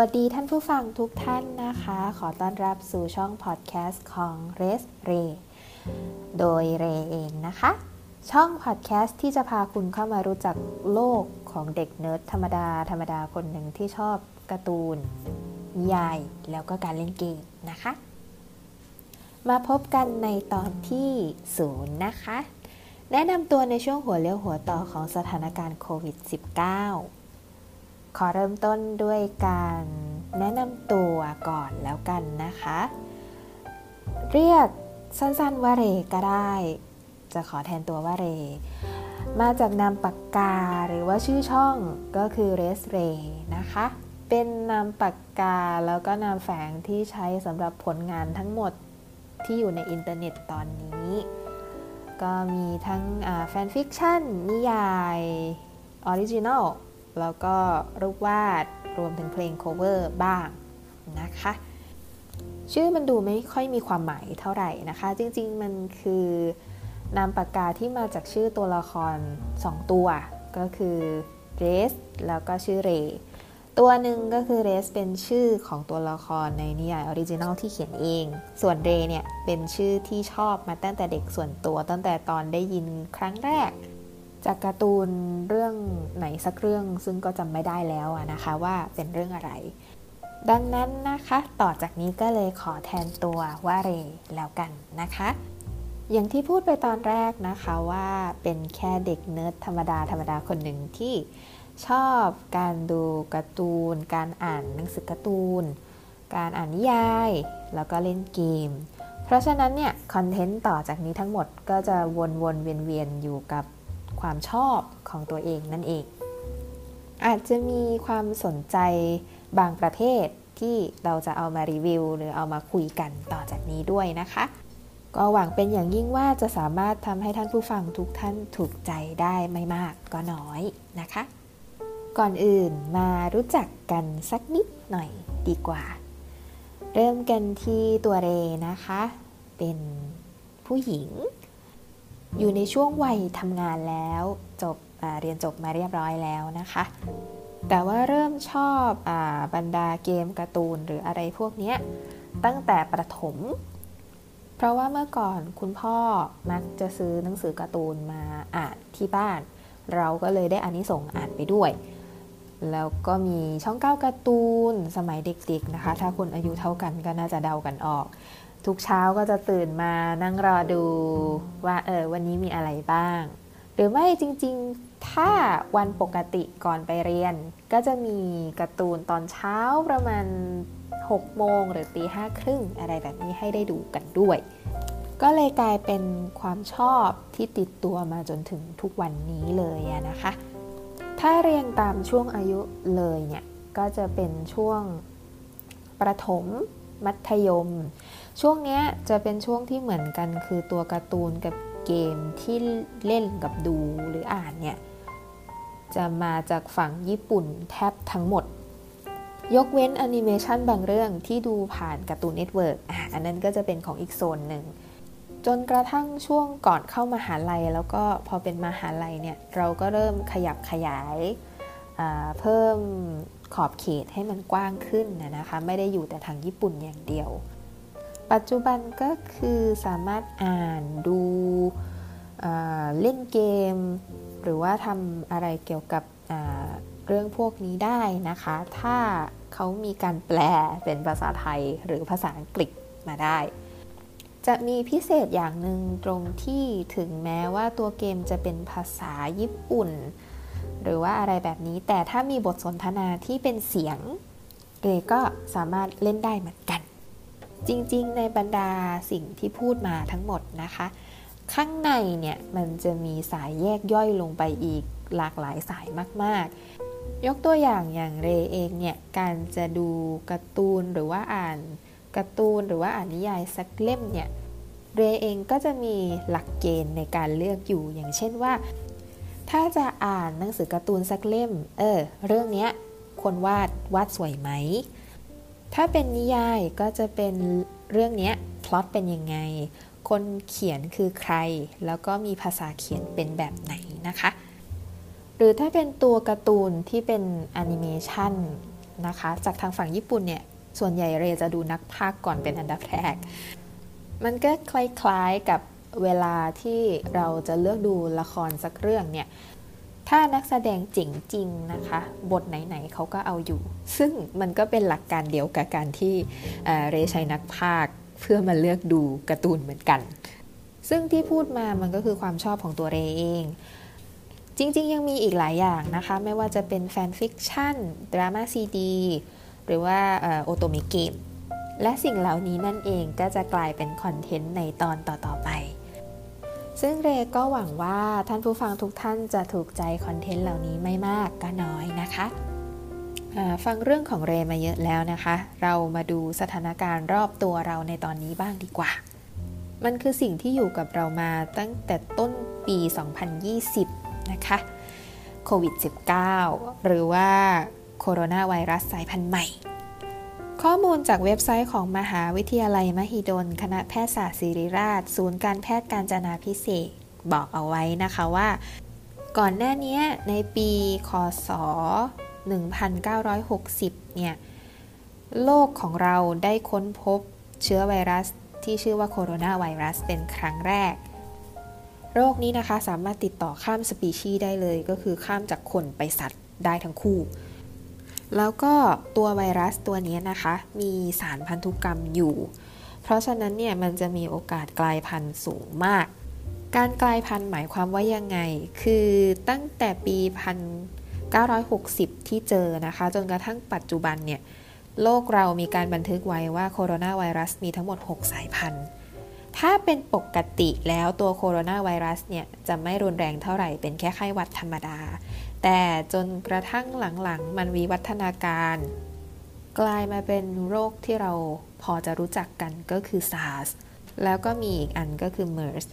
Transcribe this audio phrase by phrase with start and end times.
[0.00, 5.30] วัสดีท่านผู้ฟังทุกท่านนะคะ ขอต้อนรับสู่ช่องพอดแคสต์ของ Res Ray
[6.38, 7.70] โดยเรเองนะคะ
[8.30, 10.56] ช่องพอดแคสต์ที่จะพาคุณเข้ามารู้จัก
[10.92, 14.16] โลกของเด็กเนิร์ดธรรมดา ธรรมดาคนหนึ่งที่ชอบ
[14.50, 14.96] การ์ตูน
[15.78, 16.18] นิยาย
[16.50, 17.40] แล้วก็การเล่นเกม
[17.70, 17.92] นะคะ
[19.48, 21.10] มาพบกันในตอนที่
[21.56, 22.38] ศูนย์นะคะ
[23.12, 27.23] แนะนำตัวในช่วงหัวเลี้ยวหัวต่อของสถานการณ์โควิด -19
[28.16, 29.82] ขอเริ่มต้นด้วยการ
[30.38, 31.16] แนะนำตัว
[31.48, 32.80] ก่อนแล้วกันนะคะ
[34.32, 34.68] เรียก
[35.18, 36.52] สั้นๆว่าเรก็ได้
[37.34, 38.26] จะขอแทนตัวว่าเร
[39.40, 40.54] มาจากนามปากกา
[40.88, 41.76] หรือว่าชื่อช่อง
[42.16, 42.98] ก็คือเรสเร
[43.56, 43.86] นะคะ
[44.28, 48.72] เป็นนามปากกาแล้วก็นามแฝงที่ใช้สำหรับผลงานทั้งหมด
[49.44, 51.12] ที่อยู่ในอินเทอร์เน็ตตอนนี้
[52.22, 53.02] ก็มีทั้ง
[53.48, 55.20] fan fiction นิยาย
[56.06, 56.62] original
[57.20, 57.56] แล้วก็
[58.02, 58.64] รูปวาด
[58.98, 60.46] รวมถึงเพลง cover บ้าง
[61.20, 61.52] นะคะ
[62.72, 66.26] ชื่อมันดูไม่ค่อยมีความหมายเท่าไหร่นะคะ จริงๆมันคือ
[67.16, 69.16] นามปากกาที่มาจากชื่อตัวละคร
[69.54, 70.08] 2 ตัว
[70.56, 70.98] ก็คือ
[71.58, 71.92] เรส
[72.26, 72.90] แล้วก็ชื่อเร
[73.78, 78.24] ตัวหนึ่งก็คือเรสเป็นชื่อของตัวละครในนิยาย original ที่เขียนเอง
[78.62, 83.70] ส่วนเรเนี่ยเป็นชื่อที่ชอบมาตั้งแต่เด็กส่วนตัวตั้งแต่ตอนได้ยินครั้งแรก
[84.46, 85.08] จากการ์ตูน
[85.48, 85.74] เรื่อง
[86.16, 89.50] ไหนสักเรื่องซึ่งก็จำไม่ได้แล้วนะคะว่าเป็นเรื่องอะไร
[90.50, 93.90] ดังนั้นนะคะ ต่อจากนี้ก็เลยขอแทนตัวว่าเร
[94.34, 94.70] แล้วกัน
[95.00, 95.28] นะคะ
[96.12, 98.08] อย่างที่พูดไปตอนแรกนะคะว่า
[98.42, 101.14] เป็นแค่เด็กเนิร์ดธรรมดาธรรมดาคนหนึ่งที่
[101.86, 102.26] ชอบ
[102.58, 103.02] การดู
[103.34, 105.64] การ์ตูน การอ่านหนังสือการ์ตูน
[106.36, 107.30] การอ่านนิยาย
[107.74, 108.70] แล้วก็เล่นเกม
[109.24, 111.96] เพราะฉะนั้นเนี่ยคอนเทนต์ต่อจากนี้ทั้งหมดก็จะ
[112.42, 113.64] วนๆเวียนๆอยู่กับ
[114.24, 114.80] ความชอบ
[115.10, 116.04] ของตัวเองนั่นเอง
[117.26, 118.78] อาจจะมีความสนใจ
[119.58, 120.26] บางประเภท
[120.60, 124.44] ที่เราจะเอามารีวิว หรือเอามาคุยกันต่อจากนี้ด้วยนะคะ
[125.16, 130.62] ก็หวังเป็นอย่างยิ่งว่าจะสามารถทำให้ท่านผู้ฟังทุกท่านถูกใจได้ไม่มากก็น้อย
[131.00, 131.22] นะคะ
[132.18, 135.10] ก่อนอื่นมารู้จักกันสักนิดหน่อย
[135.48, 135.84] ดีกว่า
[136.94, 138.28] เริ่มกันที่ตัวเร
[138.68, 139.02] นะคะ
[139.58, 139.78] เป็น
[140.66, 141.10] ผู้หญิง
[142.38, 144.24] อยู่ในช่วงวัยทำงานแล้ว
[144.62, 144.76] จบ
[145.20, 146.84] เรียนจบมาเรียบร้อยแล้วนะคะ
[147.68, 148.90] แต่ว่าเริ่มชอบ
[149.54, 151.74] บรรดาเกมการ์ตูนหรืออะไรพวกนี้
[152.44, 153.36] ตั้งแต่ประถม
[154.56, 155.96] เพราะว่าเมื่อก่อนคุณพ่อ
[156.50, 158.22] มักจะซื้อหนังสือการ์ตูนมา
[158.56, 159.40] อ่านที่บ้าน
[159.94, 161.70] เราก็เลยได้อานิสงส์อ่านไปด้วย
[162.70, 168.06] แล้วก็มีช่องเก้าการ์ตูนสมัยเด็กๆนะคะ ถ้าคนอายุเท่ากันก็น่าจะเดากันออก
[168.66, 170.84] ทุกเช้าก็จะตื่นมานั่งรอดู
[171.66, 173.22] ว่าเออวันนี้มีอะไรบ้าง
[173.74, 175.30] หรือไม่จริงๆ ถ้า
[175.76, 177.34] วันปกติก่อนไปเรียน
[177.72, 178.18] ก็จะมี
[178.60, 179.58] การ์ตูนตอนเช้า
[179.88, 180.26] ประมาณ
[180.96, 184.38] 6 โมงหรือตีห้าครึ่งอะไรแบบนี้ให้ได้ดูกันด้วย
[185.22, 186.02] ก็เลยกลายเป็น
[186.40, 190.32] ความชอบที่ติดตัวมาจนถึงทุกวันนี้เลยนะคะ
[191.20, 192.60] ถ้าเรียงตามช่วงอายุ
[192.96, 193.44] เลยเนี่ย
[193.78, 194.82] ก็จะเป็นช่วง
[196.00, 196.44] ประถม
[197.04, 197.68] มัธยม
[198.40, 201.54] ช่วงนี้จะเป็นช่วงที่เหมือนกันคือตัวการ์ตูนกับ
[201.86, 202.56] เกมที่
[203.06, 203.76] เล่นกับดู
[204.08, 204.78] หรืออ่านเนี่ย
[205.94, 208.44] จะมาจากฝั่งญี่ปุ่นแทบทั้งหมด
[209.56, 214.64] ยกเว้นแอนิเมชันบางเรื่องที่ดูผ่าน Cartoon Network อะอันนั้นก็จะเป็นของอีกโซนหนึ่ง
[215.46, 221.18] จนกระทั่งช่วงก่อนเข้ามาหาลัย แล้วก็พอเป็นมาหาลัยเนี่ย เราก็เริ่มขยับขยาย
[222.40, 222.78] เพิ่ม
[223.54, 225.06] ขอบเขตให้มันกว้างขึ้น
[225.36, 227.30] นะคะ ไม่ได้อยู่แต่ทางญี่ปุ่นอย่างเดียว
[228.32, 231.20] ปัจจุบันก็คือสามารถอ่านดู
[233.00, 233.38] เล่นเก
[233.74, 233.76] ม
[234.42, 236.02] หรือว่าทำอะไรเกี่ยวกับ
[237.06, 238.96] เรื่องพวกนี้ได้นะคะ ถ้า
[239.54, 240.38] เขามีการแปล
[240.84, 242.70] เป็นภาษาไทยหรือภาษาอังกฤษ
[243.08, 243.38] มาได้
[244.46, 246.64] จะมีพิเศษอย่างหนึ่งตรงที่
[246.96, 249.88] ถึงแม้ว่าตัวเกมจะเป็นภาษาญี่ปุ่น
[250.84, 253.98] หรือว่าอะไรแบบนี้ แต่ถ้ามีบทสนทนาที่เป็นเสียง
[254.82, 255.20] เกก็
[255.54, 256.80] สามารถเล่นได้เหมือนกัน
[257.68, 258.70] จริงๆ ในบรรดา
[259.10, 260.86] สิ่งที่พูดมาทั้งหมดนะคะ
[261.54, 261.90] ข้างใน
[262.20, 264.84] เนี่ยมันจะมีสายแยกย่อยลงไปอีก
[265.16, 265.86] หลากหลายสาย
[266.22, 269.88] มากๆ ยกตัวอย่างอย่างเรเองเนี่ยการจะดู
[270.30, 271.58] การ์ตูนหรือว่าอ่าน
[272.16, 274.28] การ์ตูนหรือว่าอ่านนิยายสักเล่มเนี่ย
[274.96, 275.96] เรเองก็จะมี
[276.30, 278.52] หลักเกณฑ์ในการเลือกอยู่อย่างเช่นว่า
[279.50, 282.66] ถ้าจะอ่านหนังสือการ์ตูนสักเล่ม เออ เรื่องนี้
[283.22, 284.50] คนวาดวาดสวยไหม
[285.74, 287.34] ถ้าเป็นนิยายก็จะเป็น
[287.92, 288.32] เรื่องนี้
[288.64, 289.36] พล็อตเป็นยังไง
[290.08, 291.34] คนเขียนคือใคร
[291.86, 293.74] แล้วก็มีภาษาเขียนเป็นแบบไหน
[294.08, 294.30] นะคะ
[295.36, 298.34] หรือถ้าเป็นตัวการ์ตูนที่เป็นแอนิเมชัน
[299.06, 300.42] นะคะ จากทางฝั่งญี่ปุ่นเนี่ย
[300.78, 303.14] ส่วนใหญ่เรจะดูนักพากก่อนเป็นอันดับแรก
[304.24, 305.60] มันก็คล้ายๆกับ
[306.02, 306.80] เวลาที่
[307.14, 309.28] เราจะเลือกดูละครสักเรื่องเนี่ย
[310.08, 312.00] ถ้านักแสดงเจ๋งจริงนะคะ
[312.32, 313.60] บทไหนๆเขาก็เอาอยู่
[313.96, 314.10] ซึ่ง
[314.40, 316.14] มันก็เป็นหลักการเดียวกับการที่
[316.90, 317.86] เรใช้นักพากย์
[318.20, 320.00] เพื่อมาเลือกดูการ์ตูนเหมือนกัน
[320.88, 323.44] ซึ่งที่พูดมามันก็คือความชอบของตัวเรเอง
[324.58, 328.94] จริง ๆ ยังมีอีกหลายอย่างนะคะ ไม่ว่าจะเป็น fan fiction drama CD
[329.66, 329.98] หรือว่า
[330.44, 331.14] otome game
[331.82, 335.50] และสิ่งเหล่านี้นั่นเองก็จะกลายเป็นคอนเทนต์ในตอนต่อ ๆ ไป
[336.80, 342.26] ซึ่งเรก็หวังว่าท่านผู้ฟังทุกท่านจะถูกใจคอนเทนต์เหล่านี้ไม่มากก็น้อยนะคะ
[343.64, 348.90] ฟังเรื่องของเรมาเยอะแล้วนะคะ เรามาดูสถานการณ์รอบตัวเราในตอนนี้บ้างดีกว่า
[349.84, 352.30] มันคือสิ่งที่อยู่กับเรามาตั้งแต่ต้น
[352.66, 352.78] ปี
[353.54, 354.58] 2020 นะคะ
[355.44, 355.74] โควิด
[356.30, 357.28] -19 หรือว่า
[358.00, 359.44] โคโรนาไวรัสสายพันธุ์ใหม่
[360.68, 366.90] ข้อมูลจากเว็บไซต์ของมหาวิทยาลัยมหิดล คณะแพทยศาสตร์ศิริราช ศูนย์การแพทย์การจนาพิเศษ
[367.32, 368.48] บอกเอาไว้นะคะว่า
[369.38, 370.70] ก่อนหน้านี้ในปี
[371.08, 371.10] ค
[371.46, 371.48] ศ
[372.82, 374.34] 1960 เนี่ย
[375.44, 377.20] โลกของเราได้ค้นพบ
[377.62, 378.26] เชื้อไวรัส
[378.64, 380.94] ที่ชื่อว่าโคโรนาไวรัสเป็นครั้งแรก
[382.14, 387.20] โรคนี้นะคะสามารถติดต่อข้ามสปีชีส์ได้เลย ก็คือข้ามจากคนไปสัตว์ได้ทั้งคู่
[388.36, 388.74] แล้วก็
[389.16, 392.34] ตัวไวรัสตัวนี้นะคะ มีสารพันธุกรรมอยู่
[393.02, 396.06] เพราะฉะนั้นเนี่ยมันจะมีโอกาสกลายพันธุ์สูงมาก
[396.76, 398.38] การกลายพันธุ์หมายความว่ายังไง
[398.82, 399.08] คือ
[399.48, 400.18] ตั้งแต่ปี
[401.48, 404.40] 1960 ที่เจอนะคะ จนกระทั่งปัจจุบันเนี่ย
[405.02, 408.84] โลกเรามีการบันทึกไว้ว่าโคโรนาไวรัสมีทั้งหมด 6 สายพันธุ์
[409.58, 414.98] ถ้าเป็นปกติแล้วตัวโคโรนาไวรัสเนี่ยจะไม่รุนแรงเท่าไหร่เป็นแค่ไข้หวัดธรรมดา
[415.62, 415.80] แต่
[416.12, 416.86] จนกระทั่ง
[417.22, 418.76] หลังๆ มันวิวัฒนาการ
[419.80, 421.32] กลายมาเป็นโรคที่เรา
[421.82, 423.68] พอจะรู้จักกันก็คือ SARS
[424.22, 425.86] แล้วก็มีอีกอันก็คือ MERS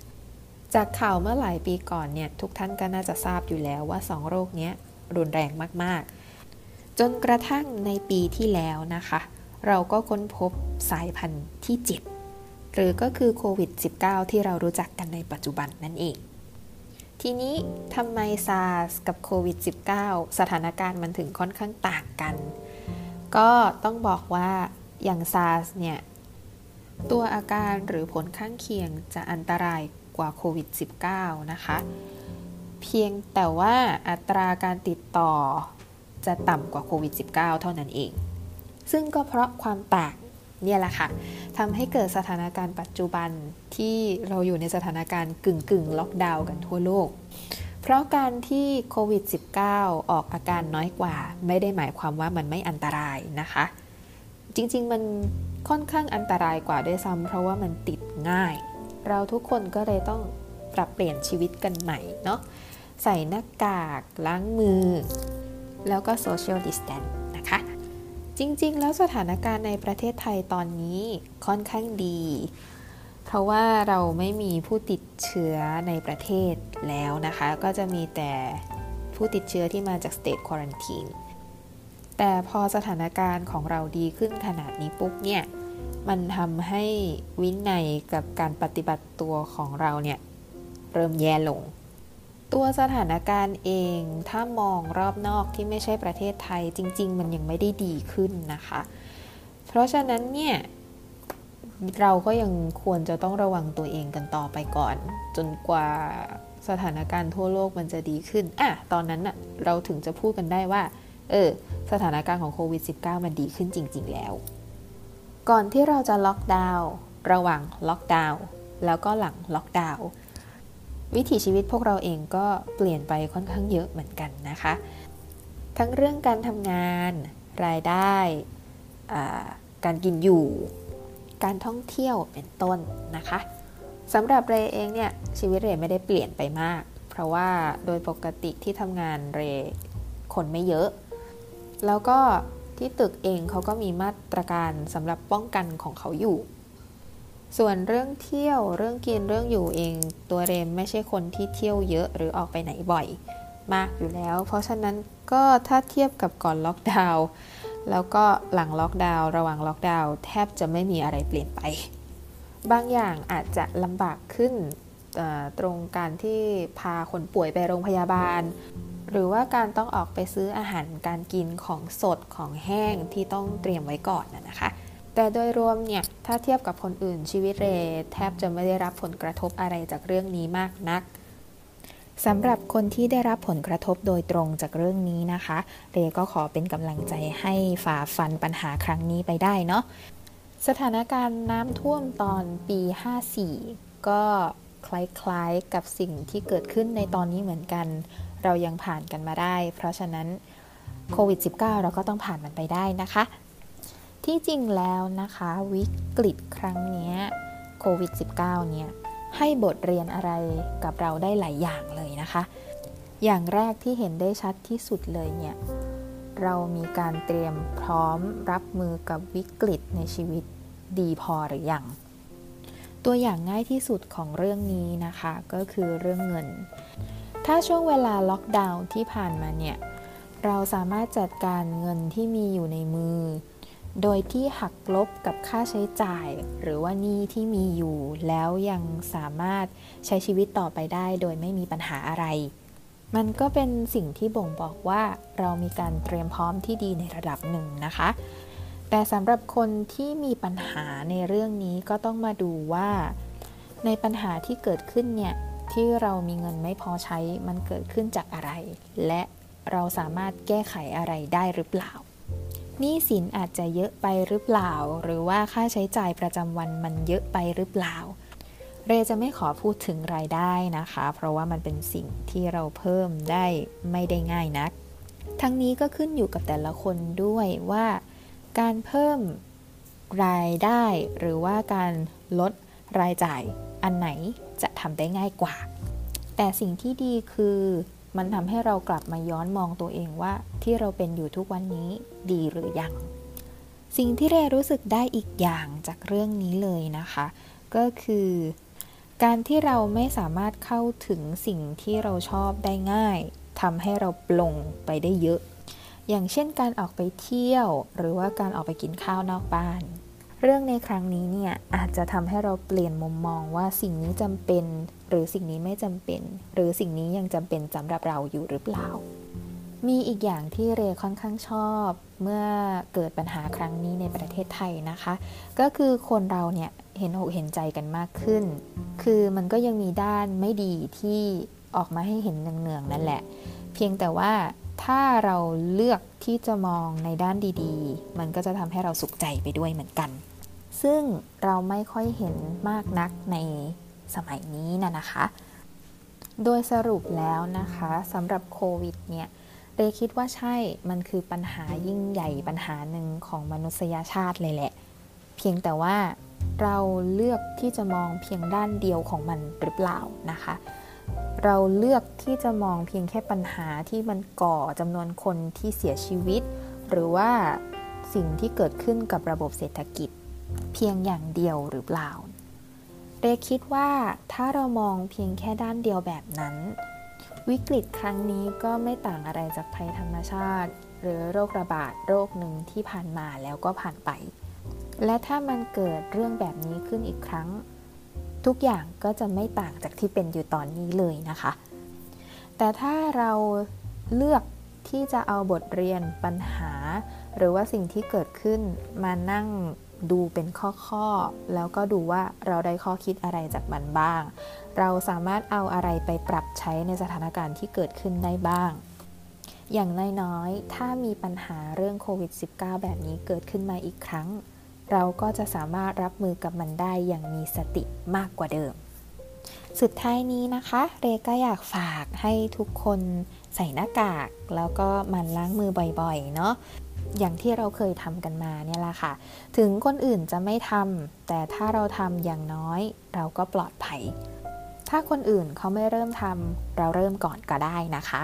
[0.74, 4.70] จากข่าวเมื่อหลายปีก่อนเนี่ยทุกท่านก็น่าจะทราบอยู่แล้วว่าสองโรคนี้
[5.16, 5.52] รุนแรง
[5.84, 9.20] มากๆ จนกระทั่งในปีที่แล้วนะคะ
[9.68, 10.52] เราก็ค้นพบ
[10.92, 12.11] สายพันธุ์ที่ 7
[12.74, 13.70] หรือก็คือโควิด
[14.02, 16.18] -19 ที่เรารู้จักกันในปัจจุบันนั่นเอง
[17.22, 17.56] ทีนี้
[17.96, 19.58] ทำไมซาร์สกับโควิด
[19.98, 22.36] -19 สถานการณ์มันถึงค่อนข้างต่างกัน
[23.38, 23.50] ก็
[23.84, 24.50] ต้องบอกว่า
[25.04, 26.00] อย่างซาร์สเนี่ย
[27.12, 29.82] ตัวอาการหรือผลข้างเคียงจะอันตราย
[30.18, 30.68] กว่าโควิด
[31.10, 31.78] -19 นะคะ
[32.82, 33.76] เพียงแต่ว่า
[34.10, 35.34] อัตราการติดต่อ
[36.26, 38.12] จะต่ำกว่าโควิด -19 เท่านั้นเอง
[38.92, 40.16] ซึ่งก็เพราะความต่าง
[40.64, 41.08] เนี่ยแหละค่ะ
[41.58, 43.30] ทำให้เกิดสถานการณ์ปัจจุบัน
[43.76, 43.98] ที่
[44.30, 47.08] เราอยู่ในสถานการณ์กึ่งกึ่งล็อกดาวน์กันทั่วโลก
[47.82, 49.24] เพราะการที่โควิด
[49.68, 51.16] -19 ออกอาการน้อยกว่า
[51.48, 53.66] ไม่ได้หมายความว่ามันไม่อันตรายนะคะ
[54.56, 55.02] จริงๆมัน
[55.70, 58.00] ค่อนข้างอันตรายกว่าด้วยซ้ำเพราะว่ามันติด
[58.30, 58.56] ง่าย
[59.08, 60.22] เราทุกคนก็เลยต้อง
[60.74, 62.40] ปรับเปลี่ยนชีวิตกันใหม่เนาะ
[63.04, 64.86] ใส่หน้ากากล้างมือ
[65.90, 67.04] แล้วก็โซเชียลดิสแตน
[67.36, 67.60] นะคะ
[68.44, 71.02] จริง ๆ แล้วสถานการณ์ในประเทศไทยตอนนี้
[71.46, 72.22] ค่อนข้างดี
[73.26, 75.58] เพราะว่าเราไม่มีผู้ติดเชื้อ
[75.88, 76.54] ในประเทศ
[76.88, 78.34] แล้วนะคะ ก็จะมีแต่
[79.16, 81.06] ผู้ติดเชื้อที่มาจากสเตทควอรันทีน
[82.18, 85.44] แต่พอสถานการณ์ของเราดีขึ้นขนาดนี้ปุ๊บเนี่ย
[86.08, 86.86] มันทำให้
[87.42, 90.20] วินัยกับการปฏิบัติตัวของเราเนี่ย
[90.94, 91.62] เริ่มแย่ลง
[92.54, 98.82] ตัวสถานการณ์เองถ้ามองรอบนอกที่ไม่ใช่ประเทศไทยจริง ๆ มันยังไม่ได้ดีขึ้นนะคะ
[99.68, 100.58] เพราะฉะนั้นเนี่ย
[102.02, 102.52] เราก็ยัง
[102.84, 104.96] ควรจะต้องระวังตัวเองกันต่อไปก่อน
[105.36, 105.88] จนกว่า
[106.70, 110.84] สถานการณ์ทั่วโลกมันจะดีขึ้นอะตอนนั้นน่ะเราถึงจะพูดกันได้ว่า
[111.32, 111.50] เออ
[111.92, 114.34] สถานการณ์ของโควิด -19 มันดีขึ้นจริง ๆ แล้ว
[115.50, 116.92] ก่อนที่เราจะล็อกดาวน์
[117.32, 118.42] ระหว่างล็อกดาวน์
[118.86, 120.06] แล้วก็หลังล็อกดาวน์
[121.16, 124.74] วิถีชีวิตพวกเราเองก็เปลี่ยนไปค่อนข้างเยอะเหมือนกันนะคะ
[125.78, 127.14] ทั้งเรื่องการทำงาน
[127.66, 128.18] รายได้
[129.86, 130.46] การกินอยู่
[131.44, 132.80] การท่องเที่ยวเป็นต้น
[133.18, 133.40] นะคะ
[134.14, 137.50] สำหรับเรเองเนี่ยชีวิตเรไม่ได้เปลี่ยนไปมาก เพราะว่า
[137.86, 139.42] โดยปกติที่ทำงานเร
[140.34, 140.90] คนไม่เยอะ
[141.86, 142.20] แล้วก็
[142.78, 146.38] ที่ตึกเองเขาก็มีมาตรการสำหรับป้องกันของเขาอยู่
[147.58, 149.96] ส่วนเรื่องเที่ยวเรื่องกินเรื่องอยู่เอง
[150.32, 153.08] ตัวเรมไม่ใช่คนที่เที่ยวเยอะหรือออกไปไหนบ่อย
[153.74, 154.96] มากอยู่แล้ว เพราะฉะนั้น
[155.32, 157.26] ก็ถ้าเทียบกับก่อนล็อกดาวน์
[157.90, 161.62] แล้วก็หลังล็อกดาวน์ระหว่างล็อกดาวน์แทบจะไม่มีอะไรเปลี่ยนไป
[162.72, 164.54] บางอย่างอาจจะลำบากขึ้น
[165.60, 166.42] ตรงการที่
[166.80, 168.42] พาคนป่วยไปโรงพยาบาล
[169.12, 174.70] หรือว่าการต้องออกไปซื้ออาหารการกินของสดของแห้งที่ต้องเตรียมไว้ก่อนนะคะ
[175.16, 177.68] แต่โดยรวมเนี่ย ถ้าเทียบกับคนอื่นชีวิตเร
[178.14, 181.02] แทบจะไม่ได้รับผลกระทบอะไรจากเรื่องนี้มากนัก
[182.26, 185.58] สำหรับคนที่ได้รับผลกระทบโดยตรงจากเรื่องนี้นะคะ
[185.94, 187.54] เรก็ขอเป็นกำลังใจให้
[187.86, 189.84] ฝ่าฟันปัญหาครั้งนี้ไปได้เนาะ
[190.68, 192.80] สถานการณ์น้ำท่วมตอนปี
[193.44, 194.24] 54 ก็
[194.88, 197.88] คล้ายๆกับสิ่งที่เกิดขึ้นในตอนนี้เหมือนกัน
[198.44, 200.28] เรายังผ่านกันมาได้ เพราะฉะนั้น
[201.12, 203.24] โควิด -19 เราก็ต้องผ่านมันไปได้นะคะ
[204.26, 205.84] ที่จริงแล้วนะคะวิ
[206.18, 207.14] กฤตครั้งนี้
[207.80, 208.12] โควิด
[208.42, 208.90] -19 เนี่ย
[209.38, 210.32] ให้บทเรียนอะไร
[210.84, 212.44] กับเราได้หลายอย่างเลยนะคะ
[213.24, 215.56] อย่างแรกที่เห็นได้ชัดที่สุดเลยเนี่ย
[216.42, 218.20] เรามีการเตรียมพร้อม
[218.52, 220.44] รับมือกับวิกฤตในชีวิต
[221.00, 221.86] ดีพอหรือยัง
[223.06, 226.48] ตัวอย่างง่ายที่สุดของเรื่องนี้นะคะก็คือเรื่องเงิน
[227.46, 229.78] ถ้าช่วงเวลาล็อกดาวน์ที่ผ่านมาเนี่ย
[230.46, 233.20] เราสามารถจัดการเงินที่มีอยู่ในมือ
[234.02, 236.28] โดยที่หักลบกับค่าใช้จ่าย
[236.62, 238.84] หรือว่านี่ที่มีอยู่ แล้วยัง
[239.14, 239.66] สามารถ
[240.06, 242.26] ใช้ชีวิตต่อไปได้ โดยไม่มีปัญหาอะไร
[243.16, 245.02] มันก็เป็นสิ่งที่บ่งบอกว่า
[245.40, 248.10] เรามีการเตรียมพร้อมที่ดีในระดับหนึ่งนะคะ
[248.90, 252.90] แต่สำหรับคนที่มีปัญหาในเรื่องนี้ก็ต้องมาดูว่า
[253.86, 255.34] ในปัญหาที่เกิดขึ้นเนี่ย
[255.74, 258.52] ที่เรามีเงินไม่พอใช้มันเกิดขึ้นจากอะไร
[259.08, 259.22] และ
[259.72, 261.92] เราสามารถแก้ไขอะไรได้หรือเปล่า
[262.82, 264.74] หนี้สินอาจจะเยอะไปหรือเปล่า
[265.04, 267.98] หรือว่าค่าใช้จ่ายประจำวันมันเยอะไปหรือเปล่า
[268.88, 273.46] เรจะไม่ขอพูดถึงรายได้นะคะ เพราะว่ามันเป็นสิ่งที่เราเพิ่มได้
[273.92, 274.72] ไม่ได้ง่ายนัก
[275.42, 277.86] ทั้งนี้ก็ขึ้นอยู่กับแต่ละคนด้วยว่า
[278.60, 279.20] การเพิ่ม
[280.26, 280.84] รายได้
[281.20, 281.92] หรือว่าการ
[282.40, 282.52] ลด
[283.00, 283.42] รายจ่าย
[283.84, 284.10] อันไหน
[284.62, 285.56] จะทำได้ง่ายกว่า
[286.36, 287.60] แต่สิ่งที่ดีคือ
[288.18, 291.90] มันทำให้เรากลับมาย้อนมองตัวเองว่าที่เราเป็นอยู่ทุกวันนี้
[292.32, 292.94] ดีหรือยัง
[293.98, 297.26] สิ่งที่เรรู้สึกได้อีกอย่างจากเรื่องนี้เลยนะคะ
[297.76, 298.32] ก็คือ
[299.24, 303.20] การที่เราไม่สามารถเข้าถึงสิ่งที่เราชอบได้ง่าย
[303.62, 304.54] ทำให้เราปลง
[304.86, 305.40] ไปได้เยอะ
[306.10, 309.82] อย่างเช่นการออกไปเที่ยว หรือว่าการออกไปกินข้าวนอกบ้าน
[310.42, 314.66] เรื่องในครั้งนี้เนี่ยอาจจะทำให้เราเปลี่ยนมุมมองว่าสิ่งนี้จำเป็น
[315.12, 316.22] หรือสิ่งนี้ไม่จำเป็น
[316.56, 318.88] หรือสิ่งนี้ยังจำเป็นสำหรับเราอยู่หรือเปล่า
[319.88, 321.90] มีอีกอย่างที่เรค่อนข้างชอบ
[322.22, 322.46] เมื่อ
[322.94, 325.14] เกิดปัญหาครั้งนี้ในประเทศไทยนะคะ
[325.60, 328.44] ก็คือคนเราเนี่ยเห็นอกเห็นใจกันมากขึ้น
[329.04, 331.22] คือมันก็ยังมีด้านไม่ดีที่
[331.78, 333.22] ออกมาให้เห็นเนืองๆนั่นแหละ
[333.74, 334.32] เพียงแต่ว่า
[334.84, 335.38] ถ้าเรา
[335.74, 340.10] เลือกที่จะมองในด้านดีๆ มันก็จะทำให้เราสุขใจไปด้วยเหมือนกัน
[340.82, 341.02] ซึ่ง
[341.44, 342.36] เราไม่ค่อยเห็น
[342.70, 343.38] มากนักใน
[344.16, 345.26] สมัยนี้นะนะคะ
[346.44, 349.28] โดยสรุปแล้วนะคะสำหรับโควิดเนี่ย
[349.76, 350.56] เรคิดว่าใช่
[350.90, 354.72] มันคือปัญหายิ่งใหญ่ปัญหาหนึ่งของมนุษยชาติเลยแหละ
[355.38, 355.98] เพียงแต่ว่า
[356.62, 356.78] เรา
[357.14, 360.00] เลือกที่จะมองเพียงด้านเดียวของมันหรือเปล่า
[360.32, 360.56] นะคะ
[361.44, 366.42] เราเลือกที่จะมองเพียงแค่ปัญหาที่มันก่อจำนวนคนที่เสียชีวิต
[366.90, 367.30] หรือว่า
[368.14, 370.10] สิ่งที่เกิดขึ้นกับระบบเศรษฐกิจ
[370.74, 372.10] เพียงอย่างเดียวหรือเปล่า
[373.24, 373.90] เรคิดว่า
[374.34, 376.56] ถ้าเรามองเพียงแค่ด้านเดียวแบบนั้น
[377.50, 384.10] วิกฤตครั้งนี้ก็ไม่ต่างอะไรจากภัยธรรมชาติ หรือโรคระบาดโรคหนึ่งที่ผ่านมาแล้วก็ผ่านไป
[385.06, 387.50] และถ้ามันเกิดเรื่องแบบนี้ขึ้นอีกครั้ง
[388.46, 391.52] ทุกอย่างก็จะไม่ต่างจากที่เป็นอยู่ตอนนี้เลยนะคะ
[392.58, 393.32] แต่ถ้าเรา
[394.16, 394.44] เลือก
[394.90, 396.72] ที่จะเอาบทเรียนปัญหา
[397.38, 398.62] หรือว่าสิ่งที่เกิดขึ้น
[399.04, 399.48] มานั่ง
[400.12, 404.22] ดูเป็นข้อๆ แล้วก็ดูว่าเราได้ข้อคิดอะไรจากมันบ้าง
[404.78, 408.72] เราสามารถเอาอะไรไปปรับใช้ในสถานการณ์ที่เกิดขึ้นได้บ้าง
[409.74, 409.92] อย่าง
[410.22, 414.28] น้อยๆ ถ้ามีปัญหาเรื่องโควิด -19 แบบนี้เกิดขึ้นมาอีกครั้ง
[414.92, 417.84] เราก็จะสามารถรับมือกับมันได้อย่างมีสติ
[418.16, 418.74] มากกว่าเดิม
[419.82, 423.00] สุดท้ายนี้นะคะ เรก็อยากฝากให้ทุกคน
[423.56, 426.54] ใส่หน้ากาก แล้วก็มันล้างมือบ่อยๆ เนาะ
[427.20, 429.14] อย่างที่เราเคยทำกันมาเนี่ยแหละค่ะ
[429.58, 432.82] ถึงคนอื่นจะไม่ทำแต่ถ้าเราทำอย่างน้อย
[433.16, 434.02] เราก็ปลอดภัย
[434.90, 438.24] ถ้าคนอื่นเขาไม่เริ่มทำเราเริ่มก่อนก็ได้นะคะ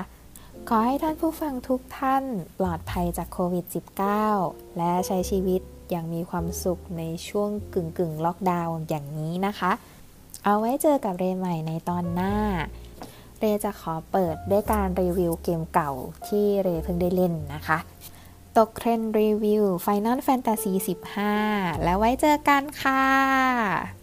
[0.69, 2.23] ขอให้ท่านผู้ฟังทุกท่าน
[2.59, 3.65] ปลอดภัยจากโควิด
[4.21, 9.71] -19 และใช้ชีวิตอย่างมีความสุขในช่วงกึ่งกึ่งล็อกดาวน์อย่างนี้นะคะ
[10.45, 12.35] เอาไว้เจอกับเรใหม่ในตอนหน้า
[13.39, 15.91] เรจะขอเปิดด้วยการรีวิวเกมเก่า
[16.27, 17.77] ที่เรเพิ่งได้เล่นนะคะ
[18.57, 20.73] ตกเทรนรีวิว Final Fantasy
[21.29, 23.96] 15 แล้วไว้เจอกันค่ะ